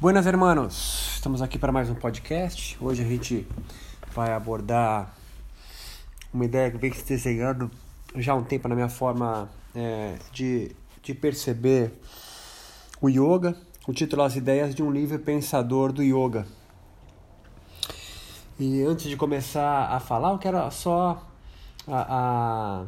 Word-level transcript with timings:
Buenas, 0.00 0.26
hermanos! 0.26 1.14
Estamos 1.16 1.42
aqui 1.42 1.58
para 1.58 1.72
mais 1.72 1.90
um 1.90 1.94
podcast. 1.96 2.78
Hoje 2.80 3.02
a 3.02 3.04
gente 3.04 3.44
vai 4.14 4.32
abordar 4.32 5.12
uma 6.32 6.44
ideia 6.44 6.70
que 6.70 6.78
vem 6.78 6.92
se 6.92 7.04
desenhando 7.04 7.68
já 8.14 8.32
há 8.32 8.36
um 8.36 8.44
tempo 8.44 8.68
na 8.68 8.76
minha 8.76 8.88
forma 8.88 9.50
é, 9.74 10.14
de, 10.30 10.70
de 11.02 11.14
perceber 11.14 11.92
o 13.00 13.08
yoga. 13.08 13.56
O 13.88 13.92
título 13.92 14.22
As 14.22 14.36
Ideias 14.36 14.72
de 14.72 14.84
um 14.84 14.92
Livre 14.92 15.18
Pensador 15.18 15.90
do 15.90 16.00
Yoga. 16.00 16.46
E 18.56 18.80
antes 18.82 19.10
de 19.10 19.16
começar 19.16 19.88
a 19.92 19.98
falar, 19.98 20.30
eu 20.30 20.38
quero 20.38 20.70
só 20.70 21.26
a, 21.88 22.06
a 22.08 22.86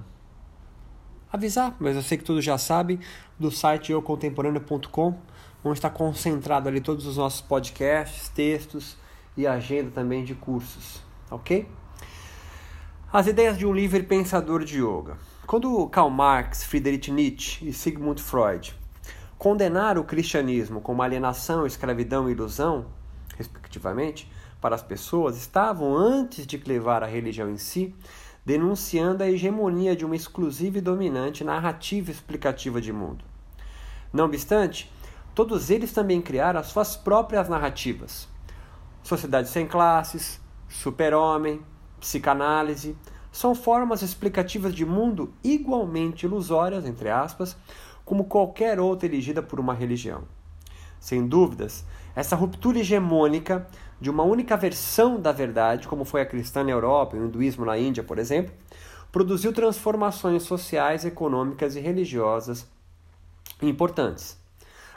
avisar, 1.32 1.74
mas 1.80 1.96
eu 1.96 2.02
sei 2.02 2.18
que 2.18 2.24
todos 2.24 2.44
já 2.44 2.56
sabem, 2.56 3.00
do 3.36 3.50
site 3.50 3.90
eucontemporâneo.com 3.90 5.18
onde 5.64 5.78
está 5.78 5.90
concentrado 5.90 6.68
ali 6.68 6.80
todos 6.80 7.06
os 7.06 7.16
nossos 7.16 7.40
podcasts, 7.40 8.28
textos 8.28 8.96
e 9.36 9.46
agenda 9.46 9.90
também 9.90 10.24
de 10.24 10.34
cursos, 10.34 11.02
ok? 11.30 11.68
As 13.12 13.26
ideias 13.26 13.58
de 13.58 13.66
um 13.66 13.72
livre 13.72 14.02
pensador 14.02 14.64
de 14.64 14.78
yoga. 14.78 15.16
Quando 15.46 15.88
Karl 15.88 16.10
Marx, 16.10 16.62
Friedrich 16.62 17.10
Nietzsche 17.10 17.68
e 17.68 17.72
Sigmund 17.72 18.22
Freud 18.22 18.74
condenaram 19.36 20.02
o 20.02 20.04
cristianismo 20.04 20.80
como 20.80 21.02
alienação, 21.02 21.66
escravidão 21.66 22.28
e 22.28 22.32
ilusão, 22.32 22.86
respectivamente, 23.36 24.30
para 24.60 24.74
as 24.74 24.82
pessoas, 24.82 25.36
estavam, 25.36 25.96
antes 25.96 26.46
de 26.46 26.56
levar 26.58 27.02
a 27.02 27.06
religião 27.06 27.50
em 27.50 27.56
si, 27.56 27.94
denunciando 28.44 29.22
a 29.22 29.28
hegemonia 29.28 29.96
de 29.96 30.04
uma 30.04 30.14
exclusiva 30.14 30.78
e 30.78 30.82
dominante 30.82 31.42
narrativa 31.42 32.10
explicativa 32.10 32.80
de 32.80 32.92
mundo. 32.92 33.24
Não 34.12 34.26
obstante, 34.26 34.90
todos 35.40 35.70
eles 35.70 35.90
também 35.90 36.20
criaram 36.20 36.60
as 36.60 36.66
suas 36.66 36.96
próprias 36.96 37.48
narrativas. 37.48 38.28
Sociedade 39.02 39.48
sem 39.48 39.66
classes, 39.66 40.38
super-homem, 40.68 41.62
psicanálise, 41.98 42.94
são 43.32 43.54
formas 43.54 44.02
explicativas 44.02 44.74
de 44.74 44.84
mundo 44.84 45.32
igualmente 45.42 46.26
ilusórias, 46.26 46.84
entre 46.84 47.08
aspas, 47.08 47.56
como 48.04 48.24
qualquer 48.24 48.78
outra 48.78 49.08
erigida 49.08 49.42
por 49.42 49.58
uma 49.58 49.72
religião. 49.72 50.24
Sem 50.98 51.26
dúvidas, 51.26 51.86
essa 52.14 52.36
ruptura 52.36 52.80
hegemônica 52.80 53.66
de 53.98 54.10
uma 54.10 54.24
única 54.24 54.58
versão 54.58 55.18
da 55.18 55.32
verdade, 55.32 55.88
como 55.88 56.04
foi 56.04 56.20
a 56.20 56.26
cristã 56.26 56.62
na 56.62 56.72
Europa 56.72 57.16
e 57.16 57.18
o 57.18 57.24
hinduísmo 57.24 57.64
na 57.64 57.78
Índia, 57.78 58.04
por 58.04 58.18
exemplo, 58.18 58.52
produziu 59.10 59.54
transformações 59.54 60.42
sociais, 60.42 61.06
econômicas 61.06 61.76
e 61.76 61.80
religiosas 61.80 62.68
importantes. 63.62 64.38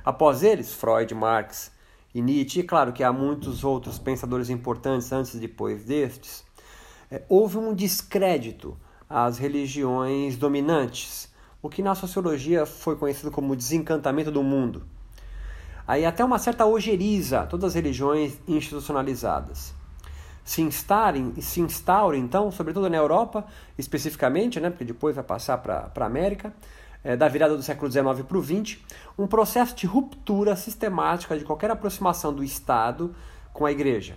Após 0.06 0.44
eles, 0.44 0.74
Freud, 0.74 1.14
Marx 1.16 1.72
e 2.14 2.22
Nietzsche, 2.22 2.60
e 2.60 2.64
claro 2.64 2.92
que 2.92 3.04
há 3.04 3.14
muitos 3.14 3.64
outros 3.64 3.98
pensadores 3.98 4.50
importantes 4.50 5.12
antes 5.12 5.34
e 5.34 5.40
depois 5.40 5.86
destes, 5.86 6.44
é, 7.10 7.22
houve 7.30 7.58
um 7.58 7.74
descrédito 7.74 8.78
às 9.10 9.38
religiões 9.38 10.36
dominantes, 10.36 11.32
o 11.62 11.70
que 11.70 11.82
na 11.82 11.96
sociologia 11.96 12.66
foi 12.66 12.98
conhecido 12.98 13.32
como 13.32 13.56
desencantamento 13.56 14.30
do 14.30 14.44
mundo. 14.44 14.84
Aí 15.88 16.06
até 16.06 16.24
uma 16.24 16.40
certa 16.40 16.66
ojeriza 16.66 17.46
todas 17.46 17.70
as 17.70 17.76
religiões 17.76 18.38
institucionalizadas. 18.48 19.74
Se 20.44 20.62
instarem, 20.62 21.34
se 21.42 21.62
instaurem 21.62 22.22
então, 22.22 22.52
sobretudo 22.52 22.90
na 22.90 22.98
Europa, 22.98 23.46
especificamente, 23.78 24.60
né, 24.60 24.70
porque 24.70 24.84
depois 24.84 25.16
vai 25.16 25.24
passar 25.24 25.58
para 25.60 25.90
a 25.96 26.06
América, 26.06 26.54
é, 27.04 27.18
da 27.18 27.28
virada 27.28 27.56
do 27.56 27.64
século 27.64 27.92
XIX 27.92 28.26
para 28.28 28.38
o 28.38 28.44
XX, 28.44 28.80
um 29.18 29.28
processo 29.28 29.76
de 29.76 29.86
ruptura 29.86 30.56
sistemática 30.56 31.38
de 31.38 31.44
qualquer 31.44 31.70
aproximação 31.70 32.34
do 32.34 32.44
Estado 32.44 33.14
com 33.52 33.66
a 33.66 33.72
Igreja. 33.72 34.16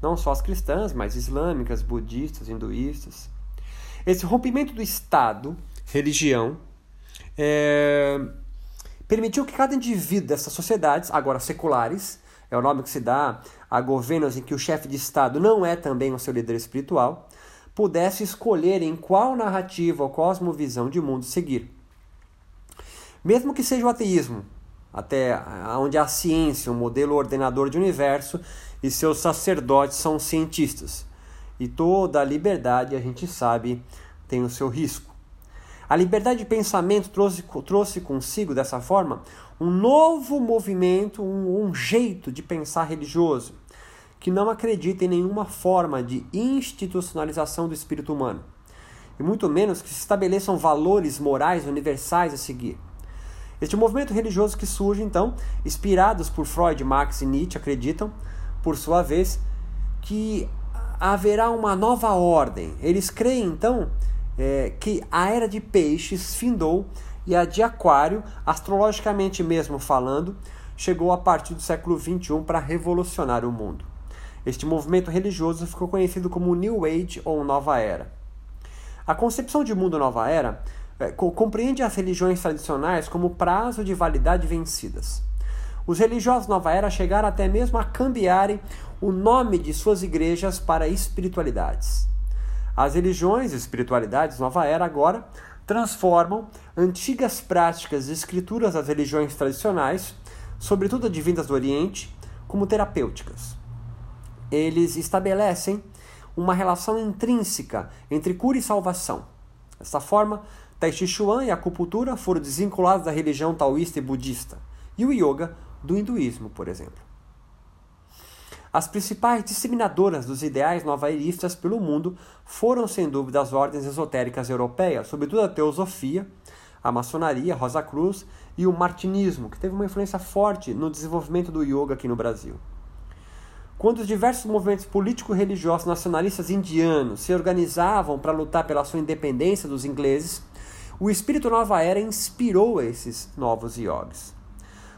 Não 0.00 0.16
só 0.16 0.30
as 0.30 0.40
cristãs, 0.40 0.92
mas 0.92 1.16
islâmicas, 1.16 1.82
budistas, 1.82 2.48
hinduístas. 2.48 3.28
Esse 4.06 4.24
rompimento 4.24 4.72
do 4.72 4.80
Estado, 4.80 5.56
religião, 5.86 6.56
é, 7.36 8.20
permitiu 9.08 9.44
que 9.44 9.52
cada 9.52 9.74
indivíduo 9.74 10.28
dessas 10.28 10.52
sociedades, 10.52 11.10
agora 11.10 11.40
seculares, 11.40 12.20
é 12.50 12.56
o 12.56 12.62
nome 12.62 12.82
que 12.82 12.88
se 12.88 13.00
dá 13.00 13.42
a 13.70 13.80
governos 13.80 14.36
em 14.36 14.42
que 14.42 14.54
o 14.54 14.58
chefe 14.58 14.88
de 14.88 14.96
Estado 14.96 15.38
não 15.38 15.66
é 15.66 15.76
também 15.76 16.14
o 16.14 16.18
seu 16.18 16.32
líder 16.32 16.54
espiritual, 16.54 17.28
pudesse 17.74 18.22
escolher 18.22 18.82
em 18.82 18.96
qual 18.96 19.36
narrativa 19.36 20.02
ou 20.02 20.10
cosmovisão 20.10 20.88
de 20.88 21.00
mundo 21.00 21.24
seguir. 21.24 21.77
Mesmo 23.24 23.52
que 23.52 23.62
seja 23.62 23.84
o 23.84 23.88
ateísmo, 23.88 24.44
até 24.92 25.40
onde 25.78 25.98
a 25.98 26.06
ciência, 26.06 26.72
um 26.72 26.74
modelo 26.74 27.14
ordenador 27.14 27.68
de 27.68 27.78
universo, 27.78 28.40
e 28.82 28.90
seus 28.90 29.18
sacerdotes 29.18 29.96
são 29.96 30.18
cientistas. 30.18 31.04
E 31.58 31.66
toda 31.66 32.20
a 32.20 32.24
liberdade, 32.24 32.94
a 32.94 33.00
gente 33.00 33.26
sabe, 33.26 33.82
tem 34.28 34.42
o 34.42 34.48
seu 34.48 34.68
risco. 34.68 35.12
A 35.88 35.96
liberdade 35.96 36.40
de 36.40 36.44
pensamento 36.44 37.08
trouxe, 37.08 37.42
trouxe 37.64 38.00
consigo, 38.00 38.54
dessa 38.54 38.80
forma, 38.80 39.22
um 39.60 39.70
novo 39.70 40.38
movimento, 40.38 41.22
um, 41.22 41.64
um 41.64 41.74
jeito 41.74 42.30
de 42.30 42.42
pensar 42.42 42.84
religioso, 42.84 43.54
que 44.20 44.30
não 44.30 44.50
acredita 44.50 45.04
em 45.04 45.08
nenhuma 45.08 45.44
forma 45.44 46.02
de 46.02 46.26
institucionalização 46.32 47.68
do 47.68 47.74
espírito 47.74 48.12
humano, 48.12 48.44
e 49.18 49.22
muito 49.22 49.48
menos 49.48 49.80
que 49.80 49.88
se 49.88 50.00
estabeleçam 50.00 50.56
valores 50.58 51.18
morais 51.18 51.66
universais 51.66 52.34
a 52.34 52.36
seguir. 52.36 52.78
Este 53.60 53.76
movimento 53.76 54.14
religioso 54.14 54.56
que 54.56 54.66
surge, 54.66 55.02
então, 55.02 55.34
inspirados 55.64 56.30
por 56.30 56.46
Freud, 56.46 56.82
Marx 56.84 57.22
e 57.22 57.26
Nietzsche, 57.26 57.58
acreditam, 57.58 58.12
por 58.62 58.76
sua 58.76 59.02
vez, 59.02 59.40
que 60.00 60.48
haverá 61.00 61.50
uma 61.50 61.74
nova 61.74 62.10
ordem. 62.10 62.74
Eles 62.80 63.10
creem, 63.10 63.46
então, 63.46 63.90
é, 64.38 64.72
que 64.78 65.02
a 65.10 65.28
era 65.30 65.48
de 65.48 65.60
peixes 65.60 66.34
findou 66.36 66.86
e 67.26 67.34
a 67.34 67.44
de 67.44 67.62
aquário, 67.62 68.22
astrologicamente 68.46 69.42
mesmo 69.42 69.78
falando, 69.78 70.36
chegou 70.76 71.12
a 71.12 71.18
partir 71.18 71.54
do 71.54 71.60
século 71.60 71.98
XXI 71.98 72.40
para 72.46 72.60
revolucionar 72.60 73.44
o 73.44 73.50
mundo. 73.50 73.84
Este 74.46 74.64
movimento 74.64 75.10
religioso 75.10 75.66
ficou 75.66 75.88
conhecido 75.88 76.30
como 76.30 76.54
New 76.54 76.84
Age 76.84 77.20
ou 77.24 77.42
Nova 77.44 77.78
Era. 77.78 78.10
A 79.06 79.14
concepção 79.14 79.64
de 79.64 79.74
mundo 79.74 79.98
nova 79.98 80.28
era 80.28 80.50
é, 80.50 80.77
compreende 81.34 81.82
as 81.82 81.94
religiões 81.94 82.40
tradicionais 82.40 83.08
como 83.08 83.30
prazo 83.30 83.84
de 83.84 83.94
validade 83.94 84.46
vencidas. 84.46 85.22
Os 85.86 85.98
religiosos 85.98 86.48
Nova 86.48 86.72
Era 86.72 86.90
chegaram 86.90 87.28
até 87.28 87.48
mesmo 87.48 87.78
a 87.78 87.84
cambiarem 87.84 88.60
o 89.00 89.10
nome 89.10 89.58
de 89.58 89.72
suas 89.72 90.02
igrejas 90.02 90.58
para 90.58 90.88
espiritualidades. 90.88 92.08
As 92.76 92.94
religiões 92.94 93.52
e 93.52 93.56
espiritualidades 93.56 94.38
Nova 94.38 94.66
Era 94.66 94.84
agora 94.84 95.26
transformam 95.66 96.48
antigas 96.76 97.40
práticas 97.40 98.08
e 98.08 98.12
escrituras 98.12 98.74
das 98.74 98.88
religiões 98.88 99.34
tradicionais, 99.34 100.14
sobretudo 100.58 101.06
advindas 101.06 101.46
do 101.46 101.54
Oriente, 101.54 102.14
como 102.46 102.66
terapêuticas. 102.66 103.56
Eles 104.50 104.96
estabelecem 104.96 105.82
uma 106.36 106.54
relação 106.54 106.98
intrínseca 106.98 107.90
entre 108.10 108.34
cura 108.34 108.58
e 108.58 108.62
salvação. 108.62 109.26
Dessa 109.78 110.00
forma, 110.00 110.42
Tai 110.78 110.92
Chi 110.92 111.08
Chuan 111.08 111.44
e 111.44 111.50
a 111.50 111.54
acupuntura 111.54 112.16
foram 112.16 112.40
desvinculados 112.40 113.04
da 113.04 113.10
religião 113.10 113.52
taoísta 113.52 113.98
e 113.98 114.02
budista, 114.02 114.58
e 114.96 115.04
o 115.04 115.12
yoga 115.12 115.56
do 115.82 115.98
hinduísmo, 115.98 116.50
por 116.50 116.68
exemplo. 116.68 117.02
As 118.72 118.86
principais 118.86 119.42
disseminadoras 119.42 120.24
dos 120.24 120.42
ideais 120.42 120.84
novairistas 120.84 121.56
pelo 121.56 121.80
mundo 121.80 122.16
foram, 122.44 122.86
sem 122.86 123.08
dúvida, 123.08 123.40
as 123.40 123.52
ordens 123.52 123.84
esotéricas 123.84 124.48
europeias, 124.50 125.08
sobretudo 125.08 125.42
a 125.42 125.48
teosofia, 125.48 126.28
a 126.84 126.92
maçonaria, 126.92 127.54
a 127.54 127.56
Rosa 127.56 127.82
Cruz 127.82 128.24
e 128.56 128.64
o 128.64 128.72
martinismo, 128.72 129.50
que 129.50 129.58
teve 129.58 129.74
uma 129.74 129.84
influência 129.86 130.18
forte 130.18 130.72
no 130.72 130.90
desenvolvimento 130.90 131.50
do 131.50 131.64
yoga 131.64 131.94
aqui 131.94 132.06
no 132.06 132.14
Brasil. 132.14 132.54
Quando 133.78 134.00
os 134.00 134.08
diversos 134.08 134.44
movimentos 134.44 134.84
político-religiosos 134.84 135.86
nacionalistas 135.86 136.50
indianos 136.50 137.20
se 137.20 137.32
organizavam 137.32 138.18
para 138.18 138.32
lutar 138.32 138.66
pela 138.66 138.84
sua 138.84 138.98
independência 138.98 139.68
dos 139.68 139.84
ingleses, 139.84 140.42
o 141.00 141.08
espírito 141.08 141.48
Nova 141.48 141.80
Era 141.82 142.00
inspirou 142.00 142.80
esses 142.82 143.28
novos 143.36 143.76
yogis. 143.76 144.34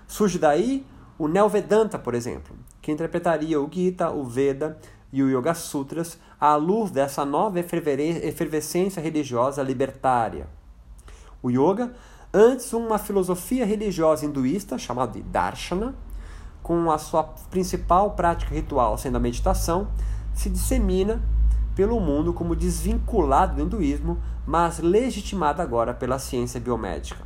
Surge 0.06 0.38
daí 0.38 0.86
o 1.18 1.28
Neo-Vedanta, 1.28 1.98
por 1.98 2.14
exemplo, 2.14 2.56
que 2.80 2.90
interpretaria 2.90 3.60
o 3.60 3.68
Gita, 3.70 4.10
o 4.10 4.24
Veda 4.24 4.78
e 5.12 5.22
o 5.22 5.28
Yoga 5.28 5.54
Sutras 5.54 6.18
à 6.40 6.56
luz 6.56 6.90
dessa 6.90 7.24
nova 7.24 7.60
efervescência 7.60 9.02
religiosa 9.02 9.62
libertária. 9.62 10.48
O 11.42 11.50
yoga, 11.50 11.92
antes 12.32 12.72
uma 12.72 12.98
filosofia 12.98 13.66
religiosa 13.66 14.24
hinduísta 14.24 14.78
chamada 14.78 15.12
de 15.12 15.22
Darshana, 15.22 15.94
com 16.62 16.90
a 16.90 16.98
sua 16.98 17.24
principal 17.50 18.12
prática 18.12 18.54
ritual 18.54 18.96
sendo 18.96 19.16
a 19.16 19.20
meditação, 19.20 19.88
se 20.34 20.48
dissemina 20.48 21.20
pelo 21.80 21.98
mundo 21.98 22.34
como 22.34 22.54
desvinculado 22.54 23.56
do 23.56 23.62
hinduísmo, 23.62 24.20
mas 24.46 24.80
legitimado 24.80 25.62
agora 25.62 25.94
pela 25.94 26.18
ciência 26.18 26.60
biomédica. 26.60 27.24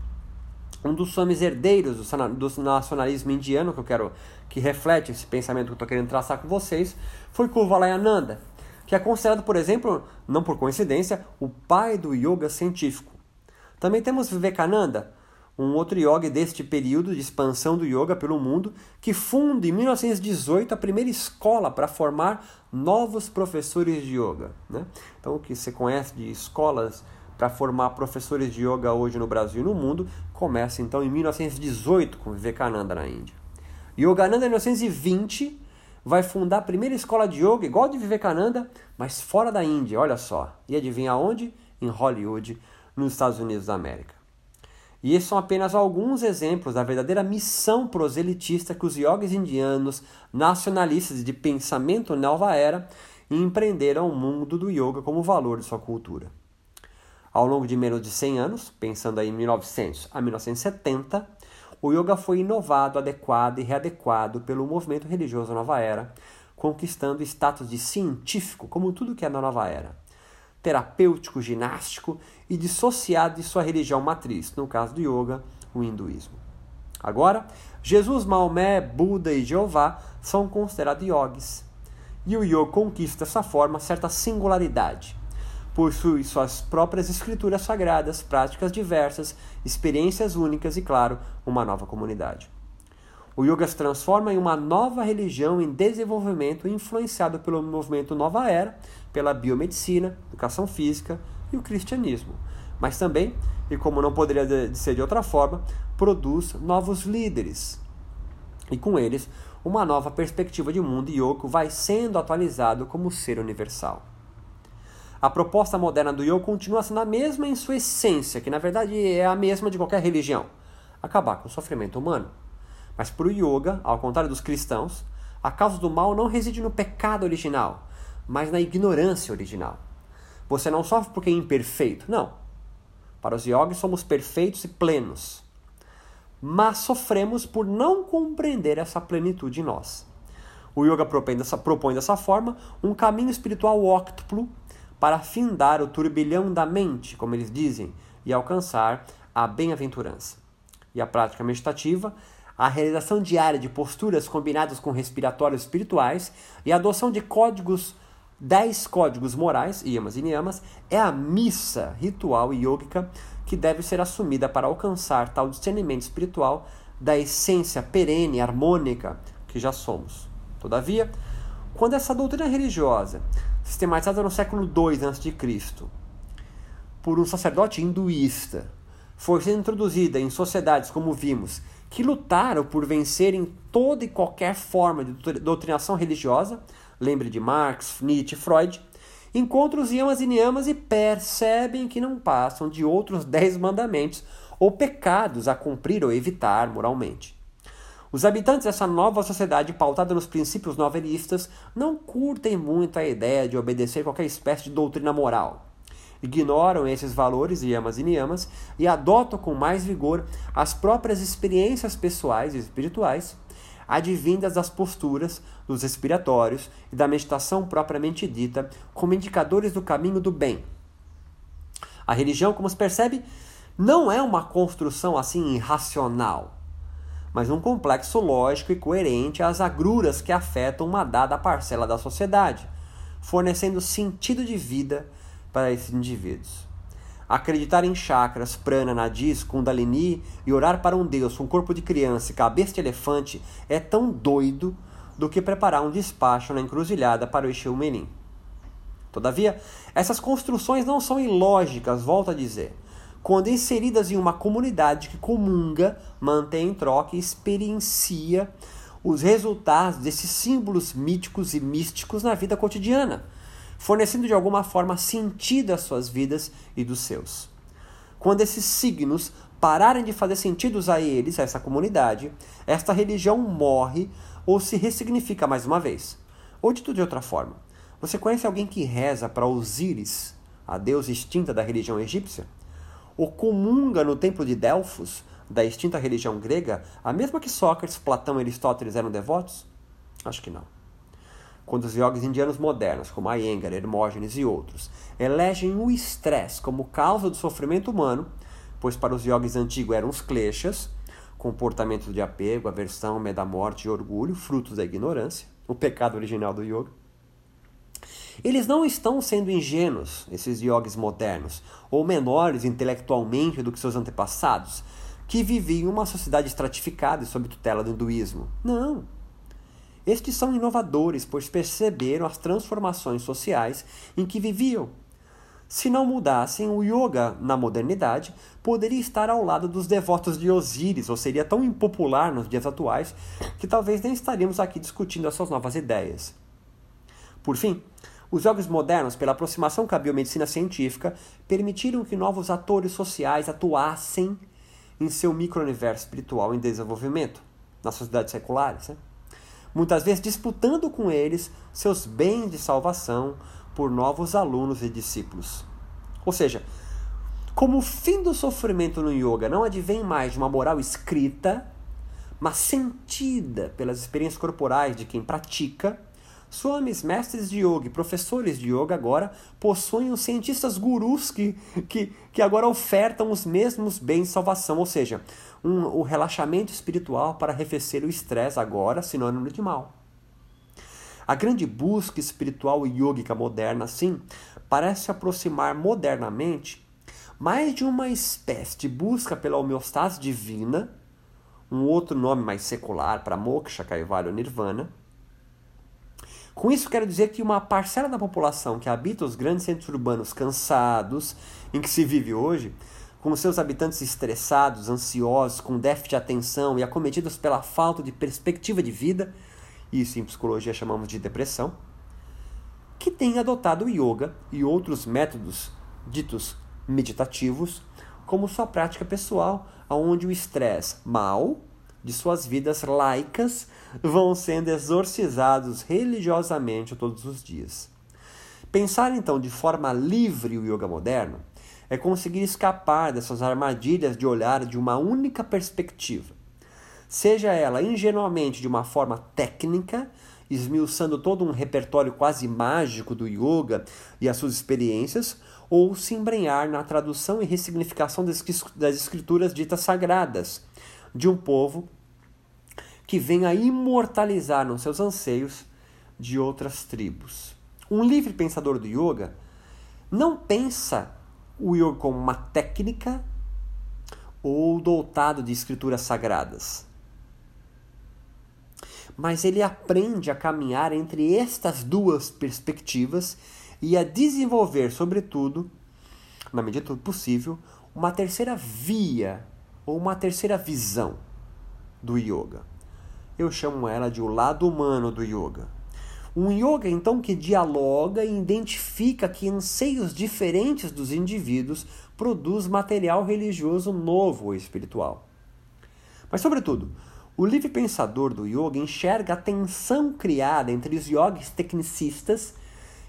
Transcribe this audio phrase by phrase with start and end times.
[0.84, 4.12] Um dos nomes herdeiros do nacionalismo indiano, que eu quero
[4.48, 6.94] que reflete esse pensamento que eu estou querendo traçar com vocês,
[7.32, 8.38] foi Kuvalayananda,
[8.86, 13.10] que é considerado, por exemplo, não por coincidência, o pai do yoga científico.
[13.80, 15.12] Também temos Vivekananda,
[15.58, 20.74] um outro yogi deste período de expansão do yoga pelo mundo, que funda em 1918
[20.74, 24.50] a primeira escola para formar novos professores de yoga.
[24.68, 24.84] Né?
[25.20, 27.04] Então, o que você conhece de escolas
[27.38, 32.18] para formar professores de yoga hoje no Brasil e no mundo, começa então em 1918
[32.18, 33.34] com Vivekananda na Índia.
[33.98, 35.60] Yogananda em 1920
[36.04, 38.68] vai fundar a primeira escola de yoga igual de Vivekananda,
[38.98, 40.56] mas fora da Índia, olha só.
[40.68, 41.54] E adivinha onde?
[41.80, 42.60] Em Hollywood,
[42.96, 44.23] nos Estados Unidos da América.
[45.04, 50.02] E esses são apenas alguns exemplos da verdadeira missão proselitista que os yogis indianos,
[50.32, 52.88] nacionalistas de pensamento nova era,
[53.30, 56.32] empreenderam o mundo do yoga como valor de sua cultura.
[57.30, 61.28] Ao longo de menos de 100 anos, pensando aí em 1900 a 1970,
[61.82, 66.14] o yoga foi inovado, adequado e readequado pelo movimento religioso Nova Era,
[66.56, 69.94] conquistando status de científico, como tudo que é na Nova Era,
[70.64, 72.18] terapêutico, ginástico
[72.48, 75.44] e dissociado de sua religião matriz, no caso do yoga,
[75.74, 76.34] o hinduísmo.
[76.98, 77.46] Agora,
[77.82, 81.64] Jesus, Maomé, Buda e Jeová são considerados yogis.
[82.26, 85.14] E o yoga conquista dessa forma certa singularidade
[85.74, 92.48] possui suas próprias escrituras sagradas, práticas diversas, experiências únicas e, claro, uma nova comunidade.
[93.36, 98.78] O yoga se transforma em uma nova religião em desenvolvimento influenciado pelo movimento Nova Era,
[99.14, 101.20] pela biomedicina, educação física
[101.52, 102.34] e o cristianismo.
[102.80, 103.32] Mas também,
[103.70, 105.62] e como não poderia ser de outra forma,
[105.96, 107.80] produz novos líderes.
[108.70, 109.30] E com eles,
[109.64, 114.02] uma nova perspectiva de mundo e yoga vai sendo atualizado como ser universal.
[115.22, 119.12] A proposta moderna do yoga continua sendo a mesma em sua essência, que na verdade
[119.12, 120.46] é a mesma de qualquer religião:
[121.00, 122.28] acabar com o sofrimento humano.
[122.98, 125.04] Mas para o yoga, ao contrário dos cristãos,
[125.42, 127.86] a causa do mal não reside no pecado original,
[128.26, 129.78] mas na ignorância original.
[130.48, 132.32] Você não sofre porque é imperfeito, não.
[133.20, 135.42] Para os yogis somos perfeitos e plenos.
[136.40, 140.06] Mas sofremos por não compreender essa plenitude em nós.
[140.74, 144.48] O yoga propõe dessa, propõe dessa forma um caminho espiritual óctuplo
[144.98, 147.94] para findar o turbilhão da mente, como eles dizem,
[148.26, 150.36] e alcançar a bem-aventurança.
[150.94, 152.14] E a prática meditativa,
[152.56, 156.32] a realização diária de posturas combinadas com respiratórios espirituais
[156.64, 157.94] e a adoção de códigos,
[158.44, 160.60] dez códigos morais, yamas e niyamas,
[160.90, 163.10] é a missa ritual e yogica
[163.46, 166.68] que deve ser assumida para alcançar tal discernimento espiritual
[167.00, 169.18] da essência perene, harmônica
[169.48, 170.28] que já somos.
[170.60, 171.10] Todavia,
[171.74, 173.22] quando essa doutrina religiosa
[173.62, 175.34] sistematizada no século II a.C.,
[177.02, 178.70] por um sacerdote hinduísta,
[179.16, 185.02] foi sendo introduzida em sociedades, como vimos, que lutaram por vencerem toda e qualquer forma
[185.04, 186.62] de doutrinação religiosa,
[187.00, 188.80] lembre de Marx, Nietzsche, Freud,
[189.34, 194.24] encontram os yamas e niyamas e percebem que não passam de outros dez mandamentos
[194.58, 197.34] ou pecados a cumprir ou evitar moralmente.
[198.12, 203.58] Os habitantes dessa nova sociedade pautada nos princípios novelistas não curtem muito a ideia de
[203.58, 205.66] obedecer qualquer espécie de doutrina moral.
[206.22, 208.48] Ignoram esses valores, yamas e niyamas,
[208.78, 210.24] e adotam com mais vigor
[210.54, 213.36] as próprias experiências pessoais e espirituais,
[213.86, 220.30] advindas das posturas, dos respiratórios e da meditação propriamente dita, como indicadores do caminho do
[220.30, 220.64] bem.
[222.06, 223.22] A religião, como se percebe,
[223.76, 226.54] não é uma construção assim irracional
[227.34, 232.66] mas um complexo lógico e coerente às agruras que afetam uma dada parcela da sociedade,
[233.20, 235.08] fornecendo sentido de vida
[235.52, 236.64] para esses indivíduos.
[237.28, 242.32] Acreditar em chakras, prana, nadis, kundalini e orar para um deus com corpo de criança
[242.32, 244.76] e cabeça de elefante é tão doido
[245.16, 248.08] do que preparar um despacho na encruzilhada para o Exu Menin.
[249.12, 249.60] Todavia,
[249.94, 252.76] essas construções não são ilógicas, volto a dizer
[253.24, 258.50] quando inseridas em uma comunidade que comunga, mantém em troca e experiencia
[259.02, 263.24] os resultados desses símbolos míticos e místicos na vida cotidiana,
[263.78, 267.48] fornecendo de alguma forma sentido às suas vidas e dos seus.
[268.18, 272.32] Quando esses signos pararem de fazer sentido a eles, a essa comunidade,
[272.66, 274.10] esta religião morre
[274.46, 276.18] ou se ressignifica mais uma vez.
[276.60, 277.56] Ou dito de outra forma,
[278.00, 280.34] você conhece alguém que reza para Osíris,
[280.66, 282.46] a deusa extinta da religião egípcia?
[283.16, 288.38] ou comunga no templo de Delfos, da extinta religião grega, a mesma que Sócrates, Platão
[288.38, 289.66] e Aristóteles eram devotos?
[290.24, 290.73] Acho que não.
[291.66, 297.30] Quando os yogis indianos modernos, como Iyengar, Hermógenes e outros, elegem o estresse como causa
[297.30, 298.26] do sofrimento humano,
[298.78, 300.90] pois para os yogis antigos eram os kleshas,
[301.38, 306.52] comportamento de apego, aversão, medo da morte e orgulho, frutos da ignorância, o pecado original
[306.52, 306.90] do yoga.
[308.42, 314.82] Eles não estão sendo ingênuos, esses yogis modernos, ou menores intelectualmente do que seus antepassados,
[315.26, 318.48] que viviam uma sociedade estratificada e sob tutela do hinduísmo.
[318.62, 319.04] Não.
[320.06, 323.84] Estes são inovadores, pois perceberam as transformações sociais
[324.16, 324.90] em que viviam.
[325.66, 331.08] Se não mudassem, o yoga, na modernidade, poderia estar ao lado dos devotos de Osíris,
[331.08, 333.14] ou seria tão impopular nos dias atuais
[333.58, 336.34] que talvez nem estaríamos aqui discutindo essas novas ideias.
[337.42, 337.82] Por fim,
[338.30, 341.14] os jogos modernos, pela aproximação com a biomedicina científica,
[341.48, 344.38] permitiram que novos atores sociais atuassem
[345.00, 347.42] em seu micro-universo espiritual em desenvolvimento,
[347.82, 348.88] nas sociedades seculares.
[348.88, 348.96] Né?
[349.74, 353.34] Muitas vezes disputando com eles seus bens de salvação
[353.74, 355.64] por novos alunos e discípulos.
[356.24, 356.62] Ou seja,
[357.54, 361.66] como o fim do sofrimento no yoga não advém mais de uma moral escrita,
[362.38, 365.98] mas sentida pelas experiências corporais de quem pratica,
[366.54, 371.54] Swamis, mestres de yoga e professores de yoga agora possuem os cientistas gurus que,
[371.88, 375.20] que, que agora ofertam os mesmos bens de salvação, ou seja,
[375.64, 379.94] um, o relaxamento espiritual para arrefecer o estresse, agora sinônimo de mal.
[381.26, 384.20] A grande busca espiritual yógica moderna, assim,
[384.68, 386.86] parece aproximar modernamente
[387.38, 390.94] mais de uma espécie de busca pela homeostase divina,
[391.70, 394.90] um outro nome mais secular para moksha, kaivalya ou nirvana,
[396.54, 400.32] com isso, quero dizer que uma parcela da população que habita os grandes centros urbanos
[400.32, 401.34] cansados,
[401.72, 402.72] em que se vive hoje,
[403.24, 408.82] com seus habitantes estressados, ansiosos, com déficit de atenção e acometidos pela falta de perspectiva
[408.82, 409.34] de vida,
[409.90, 411.72] isso em psicologia chamamos de depressão,
[412.98, 415.70] que tem adotado o yoga e outros métodos
[416.06, 416.54] ditos
[416.86, 417.80] meditativos
[418.26, 421.62] como sua prática pessoal, onde o estresse mal
[422.04, 423.66] de suas vidas laicas
[424.02, 427.88] vão sendo exorcizados religiosamente todos os dias.
[428.70, 431.40] Pensar então de forma livre o yoga moderno
[431.88, 436.34] é conseguir escapar dessas armadilhas de olhar de uma única perspectiva,
[437.08, 440.10] seja ela ingenuamente de uma forma técnica,
[440.50, 443.84] esmiuçando todo um repertório quase mágico do yoga
[444.20, 445.36] e as suas experiências,
[445.70, 450.62] ou se embrenhar na tradução e ressignificação das escrituras ditas sagradas
[451.14, 451.88] de um povo
[453.06, 455.64] que vem a imortalizar nos seus anseios
[456.18, 457.54] de outras tribos.
[457.90, 459.34] Um livre pensador do yoga
[460.10, 461.14] não pensa
[461.58, 463.24] o yoga como uma técnica
[464.42, 466.86] ou dotado de escrituras sagradas.
[469.16, 473.38] Mas ele aprende a caminhar entre estas duas perspectivas
[473.80, 475.70] e a desenvolver, sobretudo,
[476.52, 477.58] na medida do possível,
[477.94, 479.46] uma terceira via
[479.86, 481.16] ou uma terceira visão
[482.02, 482.62] do yoga.
[483.38, 485.73] Eu chamo ela de o lado humano do yoga.
[486.36, 491.86] Um yoga, então, que dialoga e identifica que anseios diferentes dos indivíduos
[492.16, 495.28] produz material religioso novo ou espiritual.
[496.30, 496.90] Mas, sobretudo,
[497.36, 502.54] o livre pensador do yoga enxerga a tensão criada entre os yogis tecnicistas,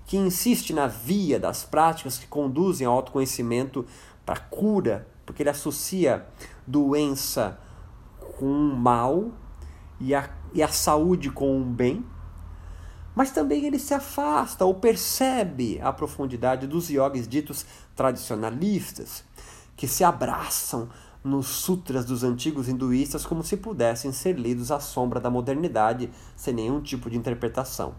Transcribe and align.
que 0.06 0.18
insiste 0.18 0.72
na 0.72 0.86
via 0.86 1.40
das 1.40 1.64
práticas 1.64 2.20
que 2.20 2.28
conduzem 2.28 2.86
ao 2.86 2.94
autoconhecimento 2.94 3.86
para 4.24 4.38
cura, 4.38 5.08
porque 5.26 5.42
ele 5.42 5.50
associa 5.50 6.28
doença 6.66 7.60
com 8.38 8.52
mal 8.52 9.32
e 10.00 10.14
a, 10.14 10.30
e 10.54 10.62
a 10.62 10.68
saúde 10.68 11.32
com 11.32 11.58
um 11.58 11.64
bem, 11.64 12.06
mas 13.16 13.32
também 13.32 13.66
ele 13.66 13.80
se 13.80 13.94
afasta 13.94 14.66
ou 14.66 14.76
percebe 14.76 15.80
a 15.82 15.94
profundidade 15.94 16.68
dos 16.68 16.90
yogis 16.90 17.28
ditos 17.28 17.66
tradicionalistas, 17.96 19.24
que 19.76 19.88
se 19.88 20.04
abraçam 20.04 20.90
nos 21.24 21.48
sutras 21.48 22.06
dos 22.06 22.24
antigos 22.24 22.70
hinduístas 22.70 23.26
como 23.26 23.44
se 23.44 23.58
pudessem 23.58 24.12
ser 24.12 24.38
lidos 24.38 24.72
à 24.72 24.80
sombra 24.80 25.20
da 25.20 25.30
modernidade, 25.30 26.12
sem 26.36 26.54
nenhum 26.54 26.82
tipo 26.82 27.10
de 27.10 27.18
interpretação. 27.18 27.96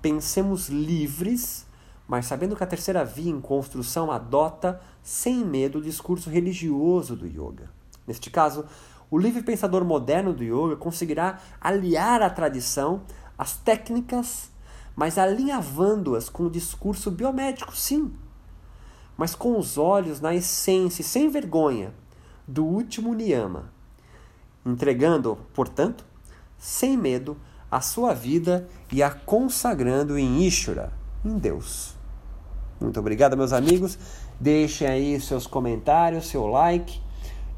Pensemos 0.00 0.68
livres, 0.68 1.64
mas 2.08 2.26
sabendo 2.26 2.56
que 2.56 2.64
a 2.64 2.66
terceira 2.66 3.04
via 3.04 3.30
em 3.30 3.40
construção 3.40 4.10
adota 4.10 4.80
sem 5.00 5.44
medo 5.44 5.78
o 5.78 5.82
discurso 5.82 6.28
religioso 6.28 7.14
do 7.14 7.26
yoga. 7.26 7.70
Neste 8.04 8.30
caso, 8.30 8.64
o 9.08 9.18
livre 9.18 9.42
pensador 9.42 9.84
moderno 9.84 10.32
do 10.32 10.42
yoga 10.42 10.74
conseguirá 10.74 11.38
aliar 11.60 12.20
a 12.20 12.30
tradição, 12.30 13.02
as 13.42 13.56
técnicas, 13.56 14.52
mas 14.94 15.18
alinhavando-as 15.18 16.28
com 16.28 16.44
o 16.44 16.50
discurso 16.50 17.10
biomédico, 17.10 17.76
sim, 17.76 18.12
mas 19.16 19.34
com 19.34 19.58
os 19.58 19.76
olhos 19.76 20.20
na 20.20 20.32
essência 20.32 21.02
e 21.02 21.04
sem 21.04 21.28
vergonha 21.28 21.92
do 22.46 22.64
último 22.64 23.12
niyama, 23.12 23.72
entregando, 24.64 25.36
portanto, 25.52 26.04
sem 26.56 26.96
medo, 26.96 27.36
a 27.68 27.80
sua 27.80 28.14
vida 28.14 28.68
e 28.92 29.02
a 29.02 29.10
consagrando 29.10 30.16
em 30.16 30.44
Ishura, 30.44 30.92
em 31.24 31.36
Deus. 31.36 31.96
Muito 32.80 33.00
obrigado, 33.00 33.36
meus 33.36 33.52
amigos. 33.52 33.98
Deixem 34.38 34.86
aí 34.86 35.20
seus 35.20 35.48
comentários, 35.48 36.28
seu 36.28 36.46
like 36.46 37.00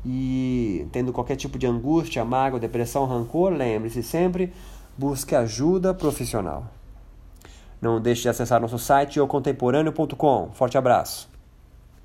e 0.02 0.86
tendo 0.92 1.12
qualquer 1.12 1.36
tipo 1.36 1.58
de 1.58 1.66
angústia, 1.66 2.24
mágoa, 2.24 2.58
depressão, 2.58 3.04
rancor, 3.04 3.52
lembre-se 3.52 4.02
sempre, 4.02 4.50
busque 4.96 5.34
ajuda 5.34 5.92
profissional. 5.92 6.66
Não 7.80 8.00
deixe 8.00 8.22
de 8.22 8.28
acessar 8.28 8.60
nosso 8.60 8.78
site 8.78 9.18
eucontemporâneo.com. 9.18 10.50
Forte 10.52 10.78
abraço. 10.78 11.33